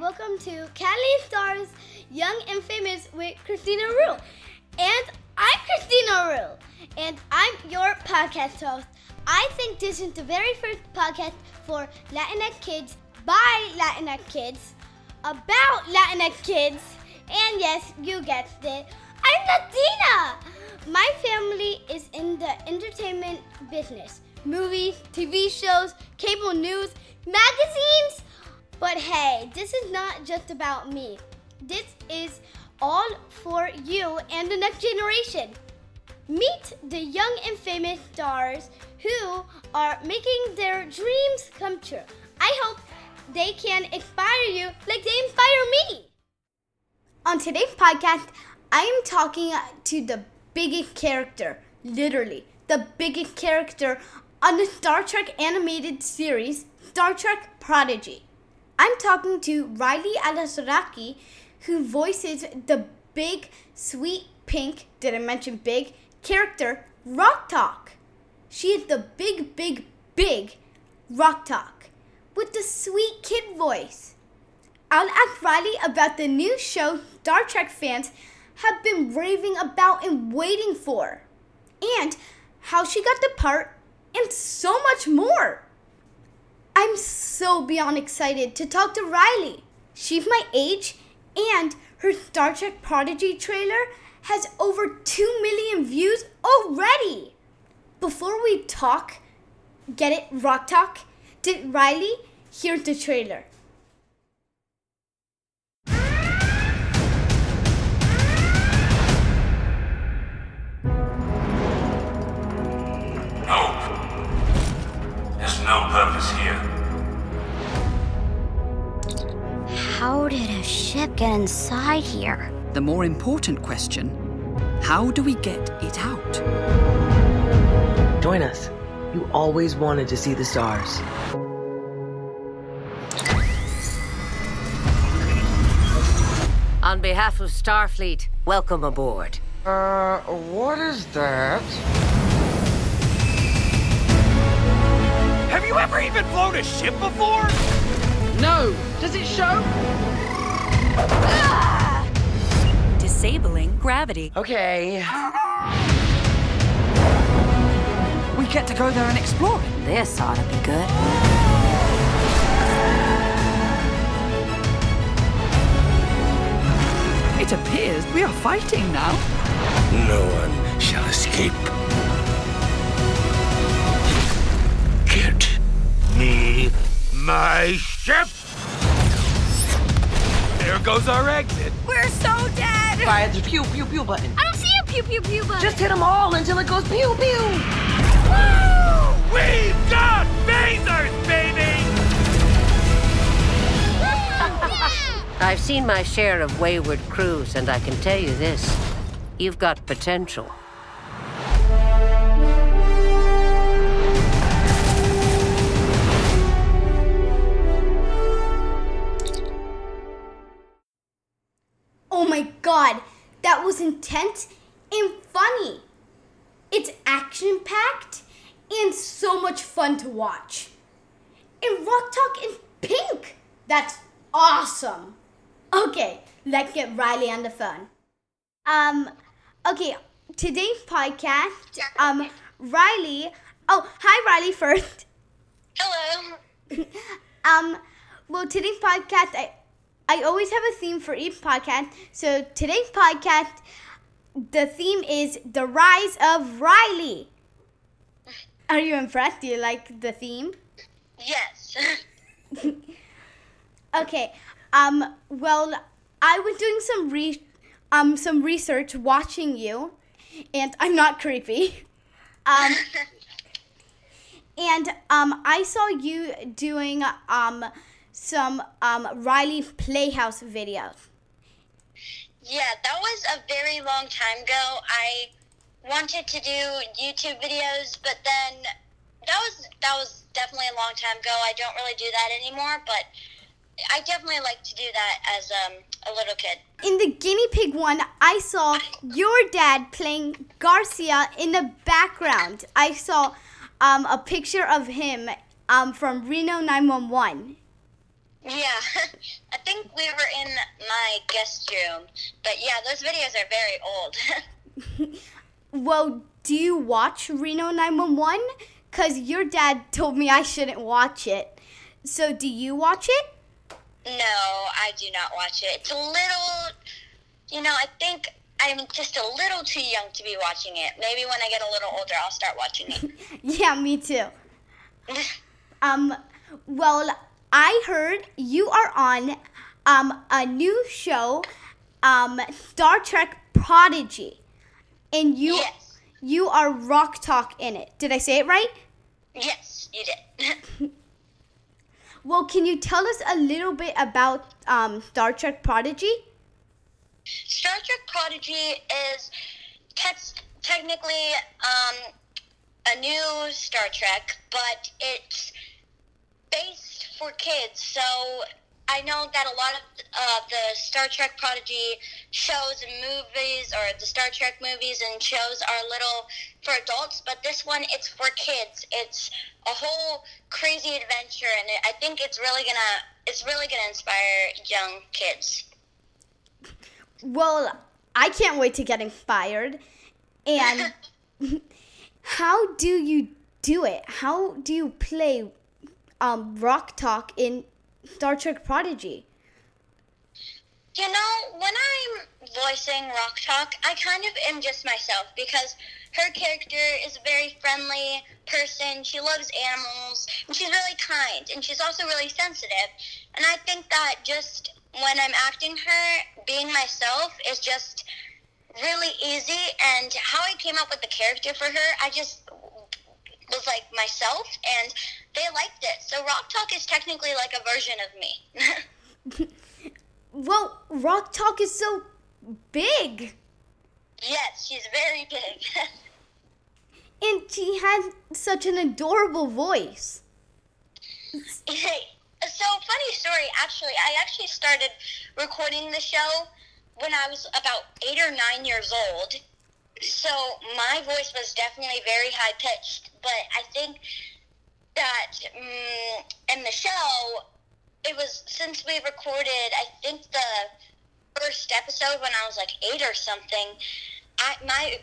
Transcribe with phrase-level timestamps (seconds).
[0.00, 1.68] welcome to Catalina Stars
[2.08, 4.18] Young and Famous with Catalina Rull.
[4.78, 6.58] And I'm Catalina Rull,
[6.96, 8.86] and I'm your podcast host.
[9.26, 11.32] I think this is the very first podcast
[11.66, 14.74] for Latinx kids by Latinx kids
[15.24, 16.80] about Latinx kids.
[17.28, 18.86] And yes, you guessed it,
[19.24, 20.92] I'm Latina!
[20.92, 26.94] My family is in the entertainment business movies, TV shows, cable news,
[27.26, 28.22] magazines.
[28.80, 31.18] But hey, this is not just about me.
[31.60, 32.40] This is
[32.80, 35.50] all for you and the next generation.
[36.28, 42.06] Meet the young and famous stars who are making their dreams come true.
[42.40, 42.80] I hope
[43.34, 46.10] they can inspire you like they inspire me.
[47.26, 48.28] On today's podcast,
[48.70, 49.52] I am talking
[49.84, 50.22] to the
[50.54, 53.98] biggest character, literally, the biggest character
[54.40, 58.27] on the Star Trek animated series, Star Trek Prodigy.
[58.78, 61.16] I'm talking to Rylee Alazraqui,
[61.66, 67.92] who voices the big, sweet, pink, did I mention big, character, Rok-Tahk.
[68.48, 70.56] She is the big, big, big
[71.10, 71.90] Rok-Tahk
[72.34, 74.14] with the sweet kid voice.
[74.90, 78.10] I'll ask Rylee about the new show Star Trek fans
[78.56, 81.22] have been raving about and waiting for,
[82.00, 82.16] and
[82.60, 83.76] how she got the part,
[84.16, 85.67] and so much more.
[86.80, 89.62] I'm so beyond excited to talk to Rylee.
[89.94, 90.94] She's my age,
[91.36, 93.86] and her Star Trek Prodigy trailer
[94.22, 97.34] has over 2 million views already.
[97.98, 99.14] Before we talk,
[99.96, 100.98] get it, Rock Talk?
[101.42, 103.42] Did Rylee hear the trailer?
[115.64, 116.67] No purpose here.
[119.98, 122.52] How did a ship get inside here?
[122.72, 124.08] The more important question
[124.80, 126.34] how do we get it out?
[128.22, 128.70] Join us.
[129.12, 131.00] You always wanted to see the stars.
[136.80, 139.40] On behalf of Starfleet, welcome aboard.
[139.66, 141.60] Uh, what is that?
[145.50, 147.77] Have you ever even flown a ship before?
[148.40, 148.74] No!
[149.00, 149.62] Does it show?
[152.98, 154.32] Disabling gravity.
[154.36, 155.04] Okay.
[158.38, 159.84] We get to go there and explore it.
[159.84, 160.88] This ought to be good.
[167.40, 169.12] It appears we are fighting now.
[170.08, 171.52] No one shall escape.
[175.06, 175.58] Get
[176.16, 176.70] me
[177.28, 178.26] my ship!
[180.60, 181.74] There goes our exit.
[181.86, 183.00] We're so dead!
[183.00, 184.32] Fire the pew pew pew button.
[184.38, 185.60] I don't see a pew pew pew button.
[185.60, 187.42] Just hit them all until it goes pew pew.
[189.30, 191.84] We've got phasers, baby!
[195.38, 198.74] I've seen my share of wayward crews, and I can tell you this
[199.38, 200.50] you've got potential.
[213.78, 214.48] Was intense
[214.92, 215.80] and funny.
[216.72, 218.22] It's action packed
[218.72, 220.70] and so much fun to watch.
[221.62, 222.50] And Rok-Tahk in
[222.80, 223.36] pink.
[223.68, 223.98] That's
[224.34, 225.14] awesome.
[225.72, 227.88] Okay, let's get Rylee on the phone.
[228.66, 229.10] Um,
[229.70, 229.96] okay,
[230.36, 232.28] today's podcast, um,
[232.60, 233.30] Rylee.
[233.68, 235.06] Oh, hi, Rylee, first.
[235.78, 236.36] Hello.
[237.44, 237.78] Um,
[238.28, 239.52] well, today's podcast, I,
[240.08, 241.88] I always have a theme for each podcast.
[242.12, 243.52] So today's podcast,
[244.50, 247.26] the theme is the rise of Rylee.
[248.70, 249.40] Are you impressed?
[249.40, 250.52] Do you like the theme?
[251.18, 251.76] Yes.
[253.94, 254.32] Okay.
[254.72, 255.14] Um.
[255.30, 255.72] Well,
[256.20, 257.42] I was doing some re,
[257.90, 259.92] um, some research watching you,
[260.52, 261.84] and I'm not creepy.
[262.46, 262.72] Um.
[264.56, 267.64] and um, I saw you doing um
[268.18, 271.08] some um Rylee Playhouse videos.
[272.42, 274.64] yeah, that was a very long time ago.
[274.88, 275.30] I
[275.88, 276.58] wanted to do
[277.00, 278.62] YouTube videos, but then
[279.26, 281.30] that was that was definitely a long time ago.
[281.30, 283.04] I don't really do that anymore, but
[283.94, 285.72] I definitely like to do that as um,
[286.10, 286.58] a little kid.
[286.84, 292.64] In the guinea pig one, I saw your dad playing Garcia in the background.
[292.74, 293.34] I saw
[293.80, 295.30] um, a picture of him
[295.68, 297.56] um, from Reno 911.
[298.44, 298.52] Yeah,
[299.52, 302.06] I think we were in my guest room.
[302.42, 305.18] But yeah, those videos are very old.
[305.72, 308.40] well, do you watch Reno 911?
[308.90, 311.60] Because your dad told me I shouldn't watch it.
[312.04, 313.34] So, do you watch it?
[314.06, 315.80] No, I do not watch it.
[315.80, 316.72] It's a little,
[317.50, 318.28] you know, I think
[318.60, 320.92] I'm just a little too young to be watching it.
[320.98, 323.40] Maybe when I get a little older, I'll start watching it.
[323.42, 324.24] yeah, me too.
[325.82, 326.14] um,
[326.66, 327.10] well,
[327.52, 329.36] I heard you are on
[329.86, 331.42] um, a new show,
[332.02, 334.40] um, Star Trek Prodigy,
[335.12, 335.98] and you yes.
[336.20, 337.92] you are Rok-Tahk in it.
[337.98, 338.68] Did I say it right?
[339.34, 340.90] Yes, you did.
[342.24, 346.12] well, can you tell us a little bit about um, Star Trek Prodigy?
[347.24, 348.82] Star Trek Prodigy
[349.14, 349.30] is
[349.94, 351.32] te- technically
[351.64, 352.12] um,
[352.94, 355.52] a new Star Trek, but it's
[356.50, 357.80] based for kids.
[357.80, 358.00] So
[358.88, 359.82] I know that a lot of
[360.14, 362.00] uh, the Star Trek Prodigy
[362.30, 366.26] shows and movies, or the Star Trek movies and shows, are little
[366.62, 368.86] for adults, but this one it's for kids.
[368.90, 369.30] It's
[369.66, 375.02] a whole crazy adventure, and I think it's really gonna it's really gonna inspire young
[375.12, 375.64] kids.
[377.22, 377.76] Well,
[378.16, 379.80] I can't wait to get inspired.
[380.46, 380.94] And
[382.22, 383.28] how do you
[383.60, 384.04] do it?
[384.06, 385.44] How do you play
[386.20, 387.64] um, Rok-Tahk in
[388.04, 389.26] Star Trek Prodigy?
[390.96, 392.26] You know, when I'm
[392.64, 395.76] voicing Rok-Tahk, I kind of am just myself because
[396.12, 399.04] her character is a very friendly person.
[399.04, 402.90] She loves animals and she's really kind and she's also really sensitive.
[403.36, 408.04] And I think that just when I'm acting her, being myself is just
[408.82, 409.70] really easy.
[410.00, 412.47] And how I came up with the character for her, I just
[413.50, 414.46] was like myself,
[414.82, 414.92] and
[415.34, 416.02] they liked it.
[416.06, 419.48] So Rok-Tahk is technically like a version of me.
[420.32, 422.02] well, Rok-Tahk is so
[422.72, 423.34] big.
[424.22, 425.64] Yes, she's very big.
[427.22, 430.22] and she has such an adorable voice.
[431.66, 432.00] Hey,
[432.42, 433.48] so funny story.
[433.62, 434.90] Actually, I actually started
[435.36, 436.46] recording the show
[437.00, 439.34] when I was about eight or nine years old.
[440.00, 440.30] So
[440.76, 443.98] my voice was definitely very high pitched, but I think
[444.94, 446.24] that um,
[446.56, 447.42] in the show,
[448.04, 450.50] it was since we recorded, I think the
[451.40, 453.68] first episode when I was like eight or something.
[454.38, 454.98] I, my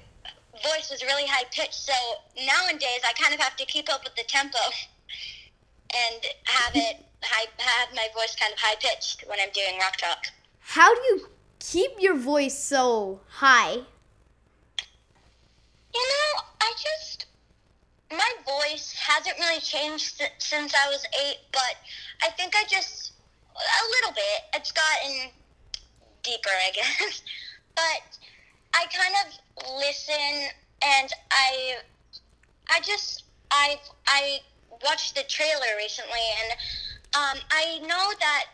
[0.64, 1.94] voice was really high pitched, so
[2.38, 4.58] nowadays I kind of have to keep up with the tempo
[5.94, 10.26] and have it high, have my voice kind of high pitched when I'm doing Rok-Tahk.
[10.60, 11.30] How do you
[11.60, 13.80] keep your voice so high?
[16.86, 17.26] Just
[18.12, 21.76] my voice hasn't really changed since I was eight, but
[22.24, 23.14] I think I just
[23.56, 24.42] a little bit.
[24.54, 25.32] It's gotten
[26.24, 27.22] deeper, I guess.
[27.76, 28.18] but
[28.74, 30.50] I kind of listen,
[30.84, 31.76] and I,
[32.70, 33.78] I just I
[34.08, 34.40] I
[34.84, 36.52] watched the trailer recently, and
[37.16, 38.46] um, I know that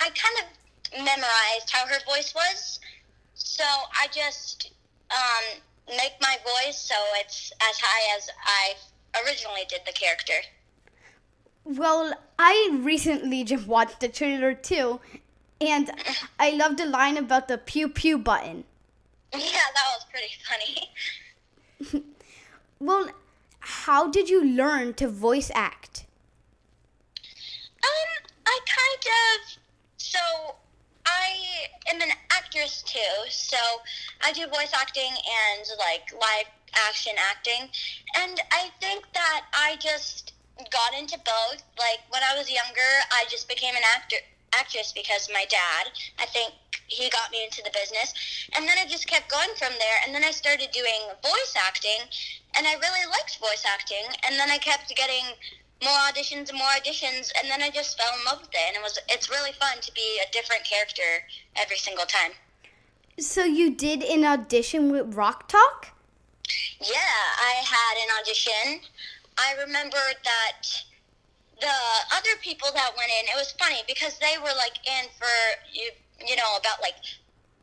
[0.00, 2.80] I kind of memorized how her voice was,
[3.34, 4.72] so I just
[5.10, 8.74] um, make my voice so it's as high as I
[9.22, 10.34] originally did the character.
[11.64, 15.00] Well, I recently just watched the trailer too,
[15.60, 15.90] and
[16.38, 18.64] I love the line about the pew pew button.
[19.32, 20.32] Yeah, that was pretty
[21.90, 22.04] funny.
[22.78, 23.08] well,
[23.60, 26.04] how did you learn to voice act?
[27.82, 29.58] Um, I kind of
[29.96, 30.56] so
[31.14, 33.56] I am an actress too, so
[34.22, 36.50] I do voice acting and like live
[36.88, 37.68] action acting,
[38.16, 40.32] and I think that I just
[40.70, 41.62] got into both.
[41.78, 44.16] Like when I was younger, I just became an actor
[44.58, 45.90] actress because my dad.
[46.18, 46.54] I think
[46.86, 48.14] he got me into the business,
[48.54, 49.98] and then I just kept going from there.
[50.04, 52.06] And then I started doing voice acting,
[52.56, 54.04] and I really liked voice acting.
[54.26, 55.24] And then I kept getting
[55.82, 58.76] more auditions and more auditions, and then I just fell in love with it, and
[58.76, 61.26] it was it's really fun to be a different character
[61.56, 62.32] every single time.
[63.18, 65.92] So you did an audition with Rok-Tahk?
[66.80, 68.80] Yeah, I had an audition.
[69.38, 70.62] I remember that
[71.60, 71.76] the
[72.12, 75.30] other people that went in, it was funny because they were like in for
[75.72, 75.90] you
[76.26, 76.96] you know about like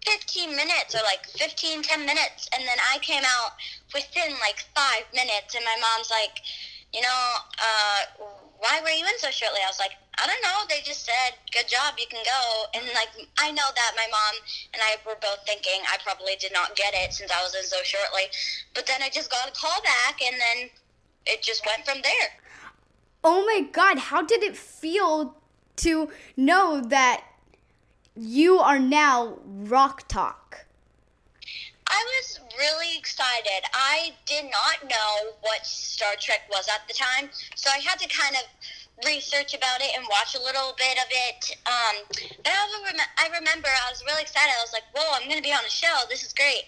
[0.06, 3.52] 15 minutes or like 15 10 minutes and then I came out
[3.94, 6.42] within like 5 minutes and my mom's like
[6.94, 7.22] you know,
[7.60, 8.28] uh,
[8.60, 9.60] why were you in so shortly?
[9.64, 10.68] I was like, I don't know.
[10.70, 12.42] They just said, good job, you can go.
[12.76, 14.36] And like, I know that my mom
[14.74, 17.64] and I were both thinking I probably did not get it since I was in
[17.64, 18.30] so shortly.
[18.76, 20.70] But then I just got a call back and then
[21.26, 22.30] it just went from there.
[23.24, 25.36] Oh my God, how did it feel
[25.78, 27.24] to know that
[28.16, 30.66] you are now Rok-Tahk.
[31.92, 33.68] I was really excited.
[33.74, 38.08] I did not know what Star Trek was at the time, so I had to
[38.08, 38.48] kind of
[39.06, 41.58] research about it and watch a little bit of it.
[41.68, 41.96] Um,
[42.44, 44.56] but I, rem- I remember I was really excited.
[44.56, 46.08] I was like, "Whoa, I'm going to be on a show.
[46.10, 46.64] This is great!"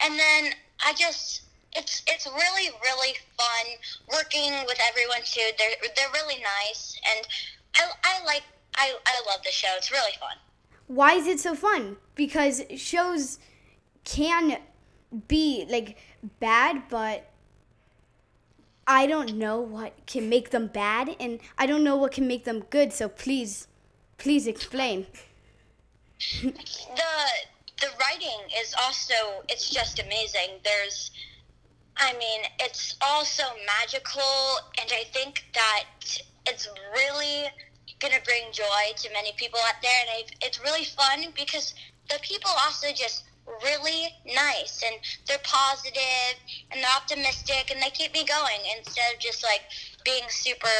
[0.00, 0.52] And then
[0.84, 1.42] I just
[1.72, 3.64] it's it's really really fun
[4.12, 5.48] working with everyone too.
[5.56, 7.26] They're they're really nice, and
[7.76, 8.42] I I like
[8.76, 9.72] I I love the show.
[9.76, 10.36] It's really fun.
[10.86, 11.96] Why is it so fun?
[12.14, 13.38] Because shows
[14.06, 14.58] can
[15.28, 15.98] be like
[16.40, 17.28] bad, but
[18.86, 22.44] I don't know what can make them bad, and I don't know what can make
[22.44, 22.94] them good.
[22.94, 23.68] So please,
[24.16, 25.06] please explain.
[26.40, 26.52] the
[27.82, 30.60] the writing is also it's just amazing.
[30.64, 31.10] There's
[31.98, 34.22] I mean, it's all so magical,
[34.80, 35.84] and I think that
[36.46, 37.50] it's really
[38.00, 40.00] to bring joy to many people out there.
[40.02, 41.74] And I've, it's really fun because
[42.08, 43.24] the people also just
[43.62, 46.34] really nice and they're positive
[46.70, 49.62] and they're optimistic and they keep me going instead of just like
[50.04, 50.78] being super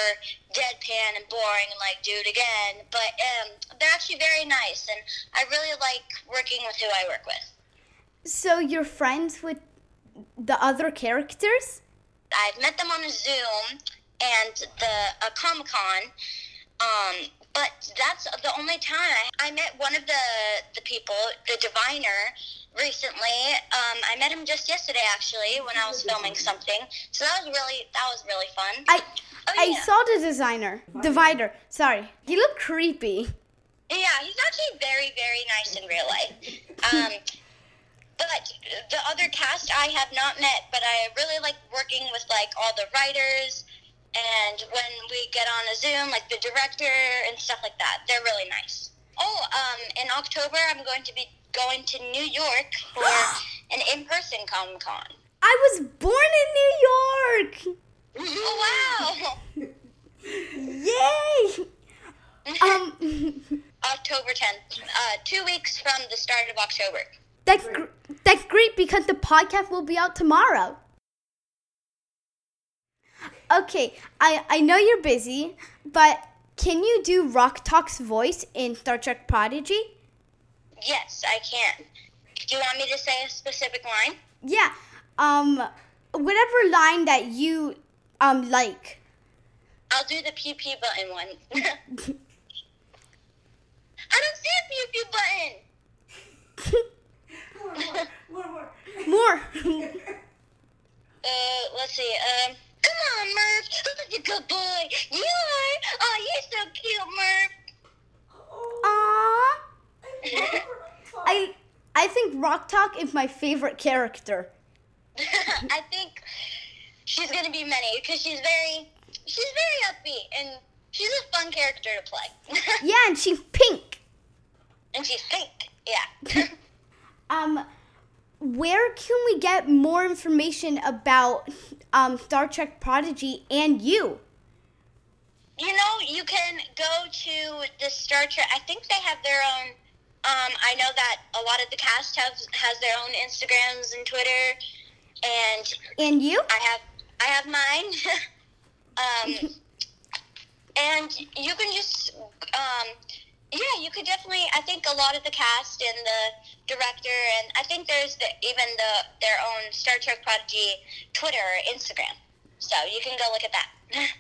[0.53, 2.85] deadpan and boring and like do it again.
[2.91, 5.01] But um, they're actually very nice and
[5.35, 7.53] I really like working with who I work with.
[8.31, 9.61] So you're friends with
[10.39, 11.83] the other characters?
[12.33, 13.79] I've met them on a Zoom
[14.21, 16.03] and the a Comic Con.
[16.81, 19.01] Um, but that's the only time
[19.41, 20.25] I, I met one of the
[20.75, 21.17] the people,
[21.49, 22.21] the diviner,
[22.79, 23.41] recently.
[23.73, 26.81] Um, I met him just yesterday, actually, when I was filming something.
[27.11, 28.85] So that was really that was really fun.
[28.89, 29.01] I
[29.49, 29.83] Oh, I yeah.
[29.83, 31.53] saw the designer, divider.
[31.69, 33.29] Sorry, he looked creepy.
[33.89, 36.35] Yeah, he's actually very, very nice in real life.
[36.93, 37.13] Um,
[38.19, 38.53] but
[38.91, 42.73] the other cast I have not met, but I really like working with like all
[42.77, 43.65] the writers
[44.17, 46.93] and when we get on a Zoom, like the director
[47.29, 48.03] and stuff like that.
[48.09, 48.91] They're really nice.
[49.19, 53.05] Oh, um, in October I'm going to be going to New York for
[53.73, 55.07] an in-person Comic Con.
[55.43, 57.79] I was born in New York.
[58.19, 59.39] Oh wow!
[60.27, 61.67] Yay!
[62.63, 62.93] Um,
[63.93, 66.99] October 10th, uh, two weeks from the start of October.
[67.45, 70.77] that's gr- that's great because the podcast will be out tomorrow.
[73.51, 76.19] Okay, I I know you're busy, but
[76.57, 79.81] can you do Rok-Tahk's voice in Star Trek Prodigy?
[80.87, 81.85] Yes, I can.
[82.47, 84.17] Do you want me to say a specific line?
[84.43, 84.73] Yeah.
[85.19, 85.63] Um,
[86.13, 87.77] whatever line that you
[88.21, 89.01] um like.
[89.93, 91.29] I'll do the pew pew button one.
[91.55, 91.61] I
[94.23, 95.53] don't see a pew pew button.
[98.31, 98.49] More, more,
[99.07, 99.41] more.
[99.65, 99.93] More.
[101.27, 102.17] Uh, let's see.
[102.47, 102.55] Um,
[102.97, 103.65] come on, Murf.
[103.85, 104.89] Who's a good boy?
[105.11, 105.75] You are.
[106.01, 107.51] Oh, you're so cute, Murf.
[108.85, 110.63] Aww.
[111.27, 111.55] I
[111.95, 114.49] I think Rok-Tahk is my favorite character.
[115.19, 116.23] I think
[117.05, 118.89] she's gonna be many because she's very,
[119.25, 120.59] she's very upbeat and
[120.91, 122.59] she's a fun character to play.
[122.83, 124.01] Yeah, and she's pink.
[124.95, 125.71] and she's pink.
[125.87, 126.45] Yeah.
[127.29, 127.65] Um,
[128.41, 131.49] where can we get more information about
[131.93, 134.21] um, Star Trek Prodigy and you?
[135.59, 138.47] You know, you can go to the Star Trek.
[138.55, 139.71] I think they have their own.
[140.25, 144.05] Um, I know that a lot of the cast have has their own Instagrams and
[144.05, 144.59] Twitter,
[145.25, 146.43] and And you?
[146.51, 146.81] I have
[147.21, 149.45] I have mine.
[149.47, 149.51] um,
[150.77, 152.89] and you can just um,
[153.53, 154.45] yeah, you could definitely.
[154.55, 158.27] I think a lot of the cast and the director, and I think there's the,
[158.43, 162.15] even the their own Star Trek Prodigy Twitter or Instagram.
[162.59, 163.69] So you can go look at that.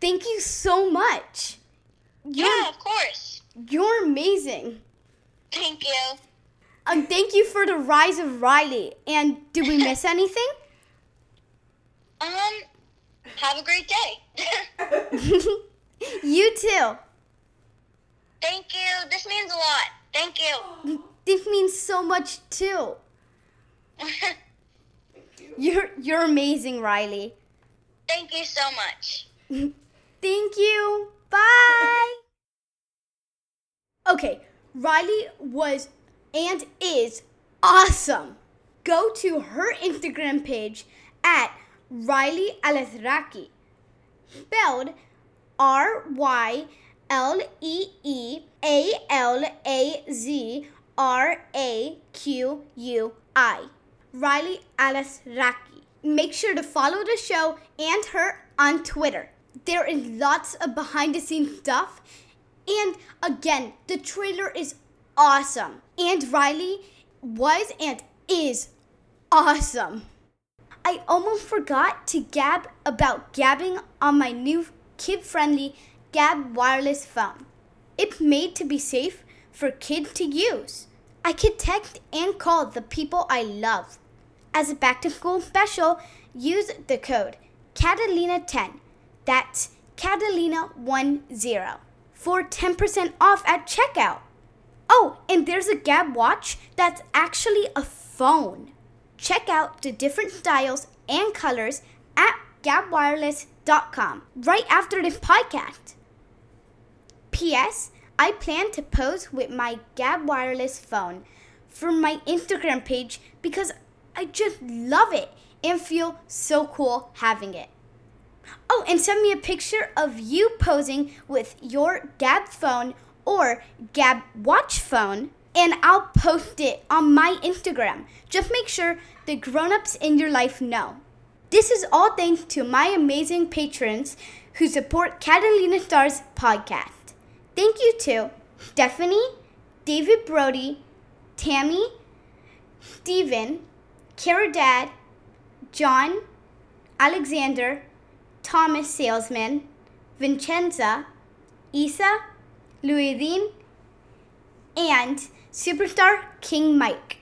[0.00, 1.58] Thank you so much.
[2.24, 3.42] You're, yeah, of course.
[3.68, 4.80] you're amazing.
[5.50, 6.18] Thank you.
[6.86, 8.92] Um, thank you for the rise of Rylee.
[9.06, 10.48] And did we miss anything?
[12.20, 12.30] Um,
[13.36, 15.38] have a great day.
[16.22, 16.98] you too.
[18.44, 19.08] Thank you.
[19.10, 19.88] This means a lot.
[20.12, 21.02] Thank you.
[21.24, 22.92] This means so much too.
[25.56, 27.32] You're you're amazing, Rylee.
[28.08, 29.28] Thank you so much.
[29.48, 31.08] Thank you.
[31.30, 32.14] Bye.
[34.10, 34.40] Okay,
[34.76, 35.88] Rylee was
[36.34, 37.22] and is
[37.62, 38.36] awesome.
[38.82, 40.86] Go to her Instagram page
[41.22, 41.52] at
[41.92, 43.48] Rylee Alazraqui,
[44.28, 44.90] spelled
[45.58, 46.64] R Y
[47.14, 50.66] L E E A L A Z
[50.98, 53.66] R A Q U I.
[54.12, 55.82] Rylee Alazraqui.
[56.02, 59.30] Make sure to follow the show and her on Twitter.
[59.64, 62.02] There is lots of behind the scenes stuff
[62.66, 64.74] and Again, the trailer is
[65.16, 65.82] awesome.
[65.96, 66.82] And Rylee
[67.22, 68.70] was and is
[69.30, 70.02] awesome.
[70.84, 74.66] I almost forgot to gab about gabbing on my new
[74.96, 75.76] kid friendly
[76.14, 77.44] Gab wireless phone.
[77.98, 80.86] It's made to be safe for kids to use.
[81.24, 83.98] I can text and call the people I love.
[84.54, 85.98] As a back to school special,
[86.32, 87.36] use the code
[87.74, 88.78] Catalina10.
[89.24, 91.78] That's Catalina10
[92.12, 94.20] for 10% off at checkout.
[94.88, 98.70] Oh, and there's a Gab watch that's actually a phone.
[99.18, 101.82] Check out the different styles and colors
[102.16, 105.94] at gabwireless.com right after this podcast.
[107.34, 107.90] P.S.
[108.16, 111.24] I plan to pose with my Gab Wireless phone
[111.68, 113.72] for my Instagram page because
[114.14, 115.32] I just love it
[115.64, 117.70] and feel so cool having it.
[118.70, 124.22] Oh, and send me a picture of you posing with your Gab phone or Gab
[124.40, 128.04] watch phone, and I'll post it on my Instagram.
[128.28, 130.98] Just make sure the grown ups in your life know.
[131.50, 134.16] This is all thanks to my amazing patrons
[134.54, 136.93] who support Catalina Stars podcast.
[137.56, 139.28] Thank you to Stephanie,
[139.84, 140.82] David Brody,
[141.36, 141.88] Tammy,
[142.80, 143.60] Steven,
[144.16, 144.90] Kara Dad,
[145.72, 146.22] John,
[146.98, 147.82] Alexander,
[148.42, 149.66] Thomas Salesman,
[150.18, 151.06] Vincenza,
[151.72, 152.20] Isa,
[152.82, 153.50] Louisine,
[154.76, 155.18] and
[155.52, 157.18] Superstar King Mike.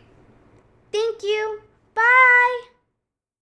[0.93, 1.63] Thank you.
[1.95, 2.72] Bye.